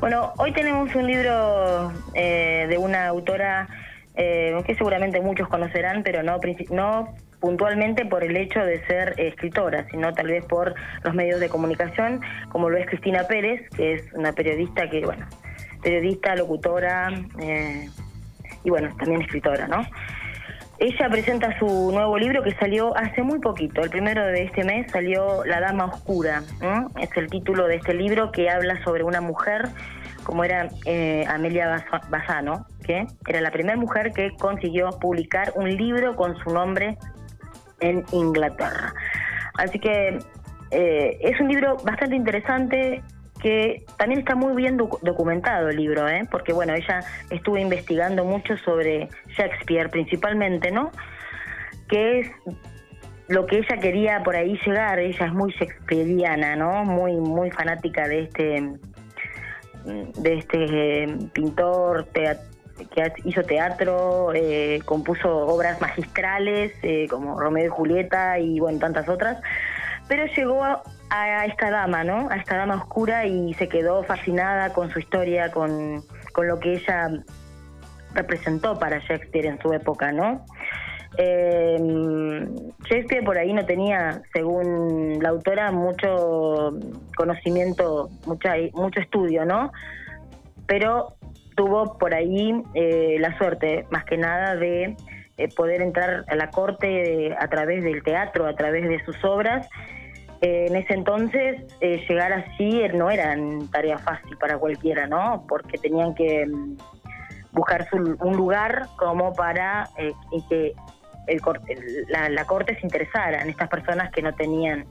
[0.00, 3.68] Bueno, hoy tenemos un libro eh, de una autora
[4.14, 6.38] eh, que seguramente muchos conocerán, pero no,
[6.70, 11.48] no puntualmente por el hecho de ser escritora, sino tal vez por los medios de
[11.48, 15.26] comunicación, como lo es Cristina Pérez, que es una periodista que, bueno,
[15.82, 17.10] periodista, locutora
[17.40, 17.88] eh,
[18.62, 19.84] y bueno, también escritora, ¿no?
[20.80, 24.88] Ella presenta su nuevo libro que salió hace muy poquito, el primero de este mes
[24.92, 26.42] salió La Dama Oscura.
[27.00, 29.68] Es el título de este libro que habla sobre una mujer
[30.22, 36.14] como era eh, Amelia Bassano, que era la primera mujer que consiguió publicar un libro
[36.14, 36.96] con su nombre
[37.80, 38.94] en Inglaterra.
[39.54, 40.18] Así que
[40.70, 43.02] eh, es un libro bastante interesante
[43.40, 46.26] que también está muy bien documentado el libro, ¿eh?
[46.30, 50.90] porque bueno, ella estuvo investigando mucho sobre Shakespeare principalmente, ¿no?
[51.88, 52.30] Que es
[53.28, 56.84] lo que ella quería por ahí llegar, ella es muy shakespeariana, ¿no?
[56.84, 58.78] Muy, muy fanática de este
[59.84, 62.36] de este eh, pintor que
[63.24, 69.38] hizo teatro, eh, compuso obras magistrales eh, como Romeo y Julieta y bueno, tantas otras,
[70.08, 72.28] pero llegó a, a esta dama, ¿no?
[72.30, 76.02] A esta dama oscura y se quedó fascinada con su historia, con,
[76.36, 77.10] lo que ella
[78.14, 80.44] representó para Shakespeare en su época, ¿no?
[81.16, 81.76] Eh,
[82.84, 86.78] Shakespeare por ahí no tenía, según la autora, mucho
[87.16, 89.72] conocimiento, mucha, mucho estudio, ¿no?
[90.66, 91.16] Pero
[91.56, 94.94] tuvo por ahí eh, la suerte, más que nada, de
[95.38, 99.68] eh, poder entrar a la corte a través del teatro, a través de sus obras
[100.40, 103.36] eh, en ese entonces eh, llegar así no era
[103.72, 105.44] tarea fácil para cualquiera, ¿no?
[105.48, 106.76] Porque tenían que mm,
[107.52, 110.12] buscar un lugar como para eh,
[110.48, 110.74] que
[111.26, 114.86] el, la, corte se interesara en estas personas que no tenían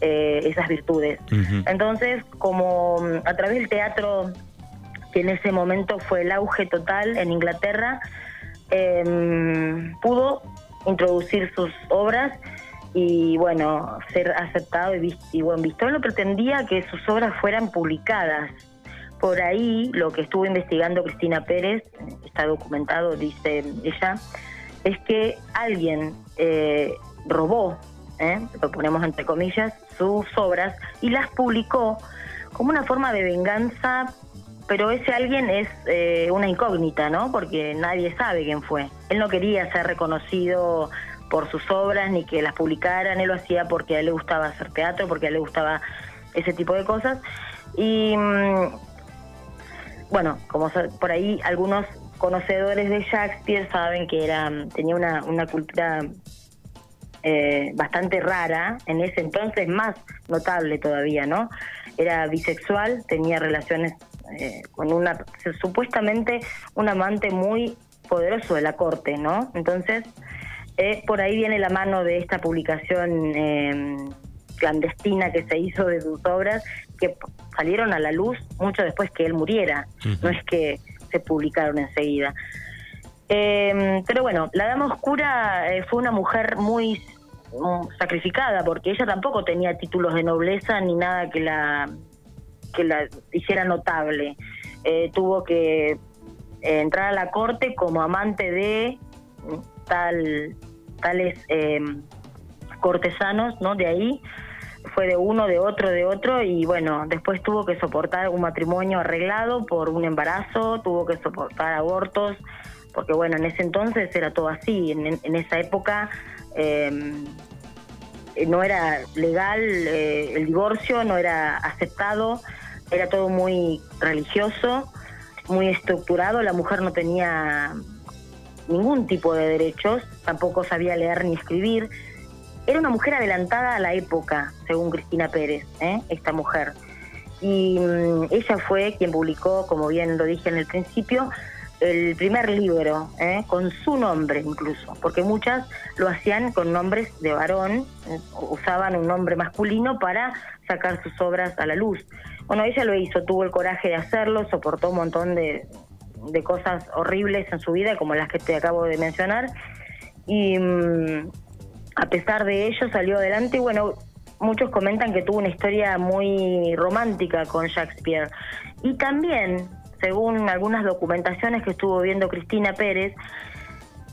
[0.00, 1.18] esas virtudes.
[1.66, 4.30] Entonces, como mm, a través del teatro,
[5.12, 8.00] que en ese momento fue el auge total en Inglaterra,
[10.02, 10.42] pudo
[10.86, 12.38] introducir sus obras
[12.98, 15.62] y bueno, ser aceptado y, visto, y bueno,
[15.92, 18.50] no pretendía que sus obras fueran publicadas.
[19.20, 21.84] Por ahí lo que estuvo investigando Cristina Pérez,
[22.24, 24.14] está documentado, dice ella,
[24.84, 26.94] es que alguien eh,
[27.26, 27.76] robó,
[28.18, 28.40] ¿eh?
[28.62, 31.98] lo ponemos entre comillas, sus obras y las publicó
[32.54, 34.06] como una forma de venganza,
[34.68, 37.30] pero ese alguien es eh, una incógnita, ¿no?
[37.30, 38.88] Porque nadie sabe quién fue.
[39.10, 40.88] Él no quería ser reconocido
[41.30, 44.46] por sus obras ni que las publicaran, él lo hacía porque a él le gustaba
[44.46, 45.80] hacer teatro, porque a él le gustaba
[46.34, 47.18] ese tipo de cosas.
[47.76, 48.78] Y mm,
[50.10, 50.70] bueno, como
[51.00, 51.86] por ahí algunos
[52.18, 56.00] conocedores de Shakespeare saben que era tenía una, una cultura
[57.22, 59.96] eh, bastante rara, en ese entonces más
[60.28, 61.50] notable todavía, ¿no?
[61.96, 63.94] Era bisexual, tenía relaciones
[64.38, 65.24] eh, con una,
[65.60, 66.40] supuestamente
[66.74, 67.76] un amante muy
[68.08, 69.50] poderoso de la corte, ¿no?
[69.54, 70.04] Entonces,
[70.76, 74.10] eh, por ahí viene la mano de esta publicación em,
[74.56, 76.64] clandestina que se hizo de sus obras,
[76.98, 77.16] que
[77.56, 79.86] salieron a la luz mucho después que él muriera,
[80.22, 80.78] no es que
[81.10, 82.34] se publicaron enseguida.
[83.28, 87.02] Em, pero bueno, la Dama Oscura eh, fue una mujer muy
[87.52, 91.90] mm, sacrificada porque ella tampoco tenía títulos de nobleza ni nada que la
[92.74, 94.36] que la hiciera notable.
[94.84, 95.98] Eh, tuvo que
[96.60, 98.98] entrar a la corte como amante de
[99.86, 100.56] tal,
[101.00, 101.80] tales eh,
[102.80, 103.74] cortesanos, ¿no?
[103.74, 104.22] De ahí
[104.94, 109.00] fue de uno, de otro, de otro y bueno, después tuvo que soportar un matrimonio
[109.00, 112.36] arreglado por un embarazo, tuvo que soportar abortos,
[112.94, 116.08] porque bueno, en ese entonces era todo así, en, esa época
[116.54, 117.24] em,
[118.46, 122.40] no era legal eh, el divorcio, no era aceptado,
[122.90, 124.90] era todo muy religioso,
[125.48, 127.74] muy estructurado, la mujer no tenía
[128.68, 131.88] ningún tipo de derechos, tampoco sabía leer ni escribir.
[132.66, 136.00] Era una mujer adelantada a la época, según Cristina Pérez, ¿eh?
[136.08, 136.72] esta mujer.
[137.40, 141.30] Y mm, ella fue quien publicó, como bien lo dije en el principio,
[141.80, 143.44] el primer libro, ¿eh?
[143.46, 147.86] con su nombre incluso, porque muchas lo hacían con nombres de varón,
[148.32, 150.32] usaban un nombre masculino para
[150.66, 152.04] sacar sus obras a la luz.
[152.46, 155.66] Bueno, ella lo hizo, tuvo el coraje de hacerlo, soportó un montón de,
[156.30, 159.46] de cosas horribles en su vida, como las que te acabo de mencionar,
[160.26, 161.30] y mm,
[161.96, 163.94] a pesar de ello salió adelante y bueno,
[164.40, 168.28] muchos comentan que tuvo una historia muy romántica con Shakespeare.
[168.82, 169.68] Y también,
[170.00, 173.14] según algunas documentaciones que estuvo viendo Cristina Pérez,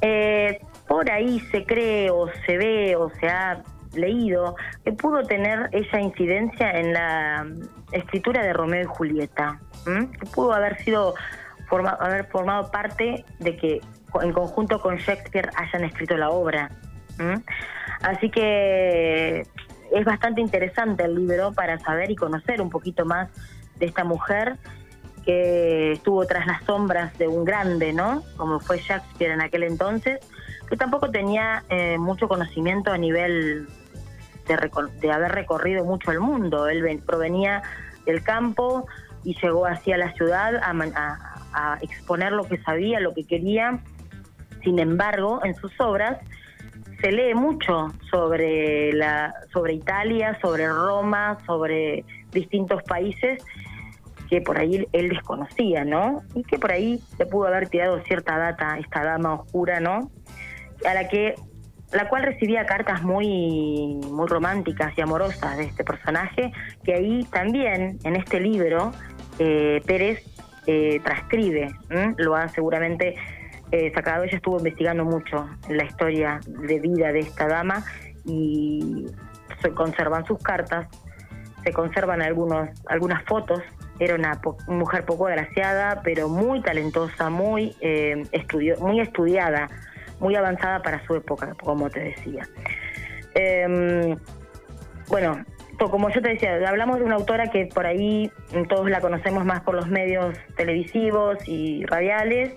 [0.02, 3.62] eh, por ahí se cree o se ve o se ha
[3.94, 7.46] leído que pudo tener esa incidencia en la
[7.92, 11.14] escritura de Romeo y Julieta, que pudo haber sido
[12.00, 13.82] haber formado parte de que
[14.22, 16.70] en conjunto con Shakespeare hayan escrito la obra.
[18.02, 19.46] Así que
[19.92, 23.30] es bastante interesante el libro para saber y conocer un poquito más
[23.78, 24.58] de esta mujer
[25.26, 28.24] que estuvo tras las sombras de un grande, ¿no?
[28.36, 30.20] Como fue Shakespeare en aquel entonces,
[30.70, 33.68] que tampoco tenía eh, mucho conocimiento a nivel
[34.48, 36.68] de, haber recorrido mucho el mundo.
[36.68, 37.62] Él provenía
[38.06, 38.86] del campo
[39.24, 40.74] y llegó hacia la ciudad a
[41.82, 43.80] exponer lo que sabía, lo que quería.
[44.64, 46.18] Sin embargo, en sus obras
[47.02, 53.44] se lee mucho sobre la sobre Italia, sobre Roma, sobre distintos países
[54.30, 56.24] que por ahí él desconocía, ¿no?
[56.34, 60.10] Y que por ahí se pudo haber tirado cierta data esta dama oscura, ¿no?
[60.88, 61.36] A la que
[61.92, 66.52] la cual recibía cartas muy muy románticas y amorosas de este personaje,
[66.84, 68.92] que ahí también en este libro
[69.40, 70.24] eh, Pérez
[70.68, 71.72] eh, transcribe,
[72.18, 73.16] lo ha seguramente
[73.72, 74.24] eh, sacado.
[74.24, 77.84] Ella estuvo investigando mucho la historia de vida de esta dama
[78.26, 79.08] y
[79.62, 80.88] se conservan sus cartas,
[81.64, 83.62] se conservan algunos algunas fotos
[84.00, 88.24] era una mujer poco agraciada, pero muy talentosa, muy, eh,
[88.80, 89.70] muy estudiada,
[90.20, 92.48] muy avanzada para su época, como te decía.
[93.36, 94.18] Em,
[95.08, 95.44] bueno,
[95.90, 98.32] como yo te decía, hablamos de una autora que por ahí
[98.70, 102.54] todos la conocemos más por los medios televisivos y radiales,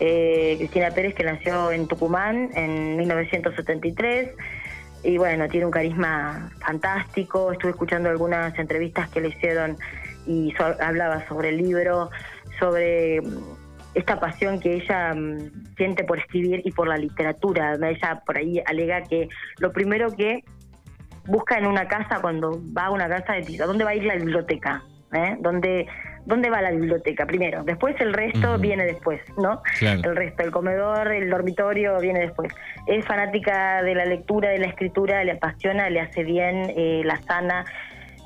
[0.00, 4.30] eh, Cristina Pérez, que nació en Tucumán en 1973
[5.02, 7.52] y bueno, tiene un carisma fantástico.
[7.52, 9.76] Estuve escuchando algunas entrevistas que le hicieron
[10.26, 12.10] y hablaba sobre el libro,
[12.58, 13.38] sobre mm,
[13.94, 17.74] esta pasión que ella mm, siente por escribir y por la literatura.
[17.74, 19.28] Ella por ahí alega que
[19.58, 20.42] lo primero que
[21.26, 24.16] busca en una casa cuando va a una casa de ¿dónde va a ir la
[24.16, 24.82] biblioteca?
[25.12, 25.36] ¿Eh?
[25.40, 25.86] ¿Dónde,
[26.24, 27.26] ¿Dónde va la biblioteca?
[27.26, 29.62] Primero, después el resto viene después, ¿no?
[29.80, 32.52] El resto, el comedor, el dormitorio viene después.
[32.86, 37.16] Es fanática de la lectura, de la escritura, le apasiona, le hace bien, eh, la
[37.22, 37.64] sana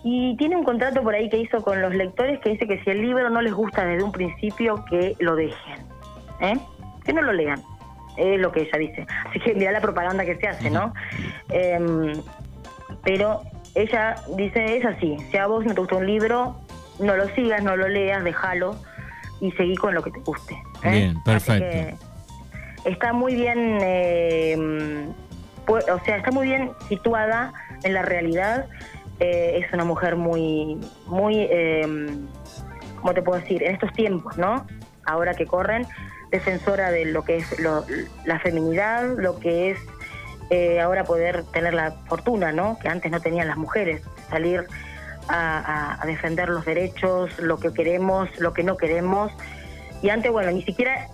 [0.03, 2.91] y tiene un contrato por ahí que hizo con los lectores que dice que si
[2.91, 5.79] el libro no les gusta desde un principio, que lo dejen.
[6.41, 6.58] ¿eh?
[7.05, 7.62] Que no lo lean.
[8.17, 9.06] Es lo que ella dice.
[9.29, 10.93] Así que mira la propaganda que se hace, ¿no?
[11.50, 12.12] Em,
[13.02, 13.43] pero
[13.75, 15.17] ella dice, es así.
[15.31, 16.56] Si a vos no te gusta un libro,
[16.99, 18.76] no lo sigas, no lo leas, déjalo
[19.41, 20.55] y seguí con lo que te guste.
[20.82, 20.91] ¿eh?
[20.91, 21.97] Bien, perfecto.
[22.85, 25.08] está muy bien, em,
[25.67, 27.52] o sea, está muy bien situada
[27.82, 28.67] en la realidad
[29.20, 31.87] eh, es una mujer muy, muy, eh,
[32.96, 33.62] ¿cómo te puedo decir?
[33.62, 34.67] En estos tiempos, ¿no?
[35.05, 35.87] Ahora que corren,
[36.31, 37.56] defensora de lo que es
[38.25, 39.79] la feminidad, lo que es
[40.50, 42.79] eh, ahora poder tener la fortuna, ¿no?
[42.81, 44.67] Que antes no tenían las mujeres, salir
[45.29, 49.32] a, defender los derechos, lo que queremos, lo que no queremos.
[50.02, 51.06] Y antes, bueno, ni siquiera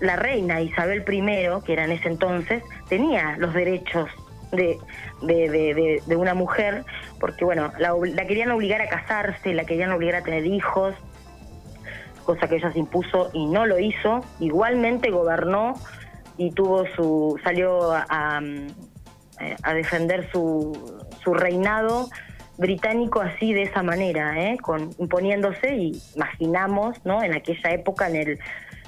[0.00, 4.10] la reina Isabel I, que era en ese entonces, tenía los derechos
[4.50, 4.78] de,
[5.22, 6.84] de, de, una mujer,
[7.20, 7.94] porque bueno, la,
[8.26, 10.94] querían obligar a casarse, la querían obligar a tener hijos,
[12.24, 14.24] cosa que ella se impuso y no lo hizo.
[14.40, 15.74] Igualmente gobernó
[16.36, 18.40] y tuvo su, salió a,
[19.62, 22.08] a, defender su, su reinado
[22.58, 24.56] británico así de esa manera, ¿eh?
[24.58, 27.22] Con, imponiéndose y imaginamos, ¿no?
[27.22, 28.38] En aquella época, en el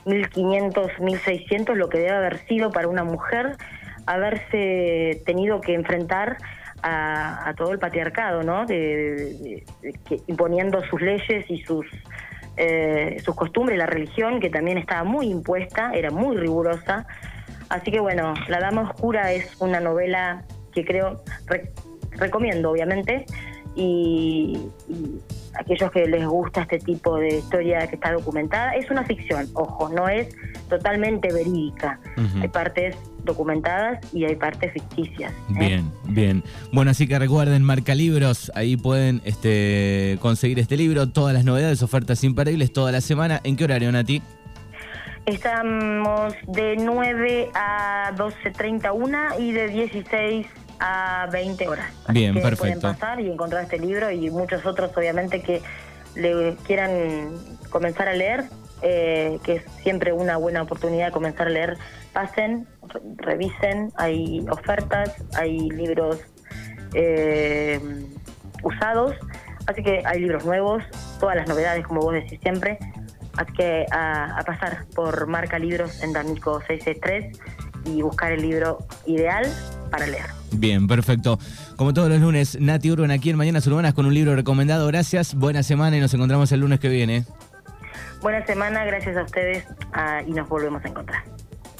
[0.04, 3.56] 1500, 1600, lo que debe haber sido para una mujer
[4.06, 6.36] haberse tenido que enfrentar
[6.82, 8.66] a, todo el patriarcado, ¿no?
[8.66, 9.64] De,
[10.26, 11.86] imponiendo sus leyes y sus
[12.56, 17.06] eh, sus costumbres, la religión que también estaba muy impuesta, era muy rigurosa.
[17.68, 21.22] Así que bueno, La Dama Oscura es una novela que creo
[22.12, 23.26] recomiendo, obviamente,
[23.74, 25.20] y, y,
[25.58, 29.88] aquellos que les gusta este tipo de historia que está documentada, es una ficción, ojo,
[29.88, 30.28] no es
[30.68, 32.00] totalmente verídica.
[32.40, 35.32] Hay partes documentadas y hay partes ficticias.
[35.32, 35.58] ¿eh?
[35.58, 36.44] Bien, bien.
[36.72, 41.82] Bueno, así que recuerden, marca libros, ahí pueden este, conseguir este libro, todas las novedades,
[41.82, 43.40] ofertas imperdibles toda la semana.
[43.44, 44.22] ¿En qué horario, Nati?
[45.26, 50.46] Estamos de 9 a 12.31 y de 16
[50.80, 51.86] a 20 horas.
[52.10, 52.58] Bien, perfecto.
[52.58, 55.62] Pueden pasar y encontrar este libro y muchos otros, obviamente, que
[56.14, 57.30] le quieran
[57.70, 58.44] comenzar a leer,
[58.82, 61.78] eh, que es siempre una buena oportunidad de comenzar a leer.
[62.12, 62.66] Pasen,
[63.16, 66.18] revisen, hay ofertas, hay libros
[66.92, 67.80] eh,
[68.62, 69.14] usados,
[69.66, 70.82] así que hay libros nuevos,
[71.18, 72.78] todas las novedades, como vos decís siempre.
[73.56, 77.38] Que a, pasar por Marca Libros en D'Amico 663
[77.86, 79.46] y buscar el libro ideal
[79.90, 80.26] para leer.
[80.52, 81.38] Bien, perfecto.
[81.76, 84.86] Como todos los lunes, Nati Urban aquí en Mañanas Urbanas con un libro recomendado.
[84.86, 87.24] Gracias, buena semana y nos encontramos el lunes que viene.
[88.22, 91.33] Buena semana, gracias a ustedes ah, y nos volvemos a encontrar.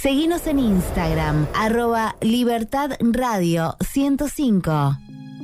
[0.00, 4.96] Seguinos en Instagram, arroba Libertad Radio 105.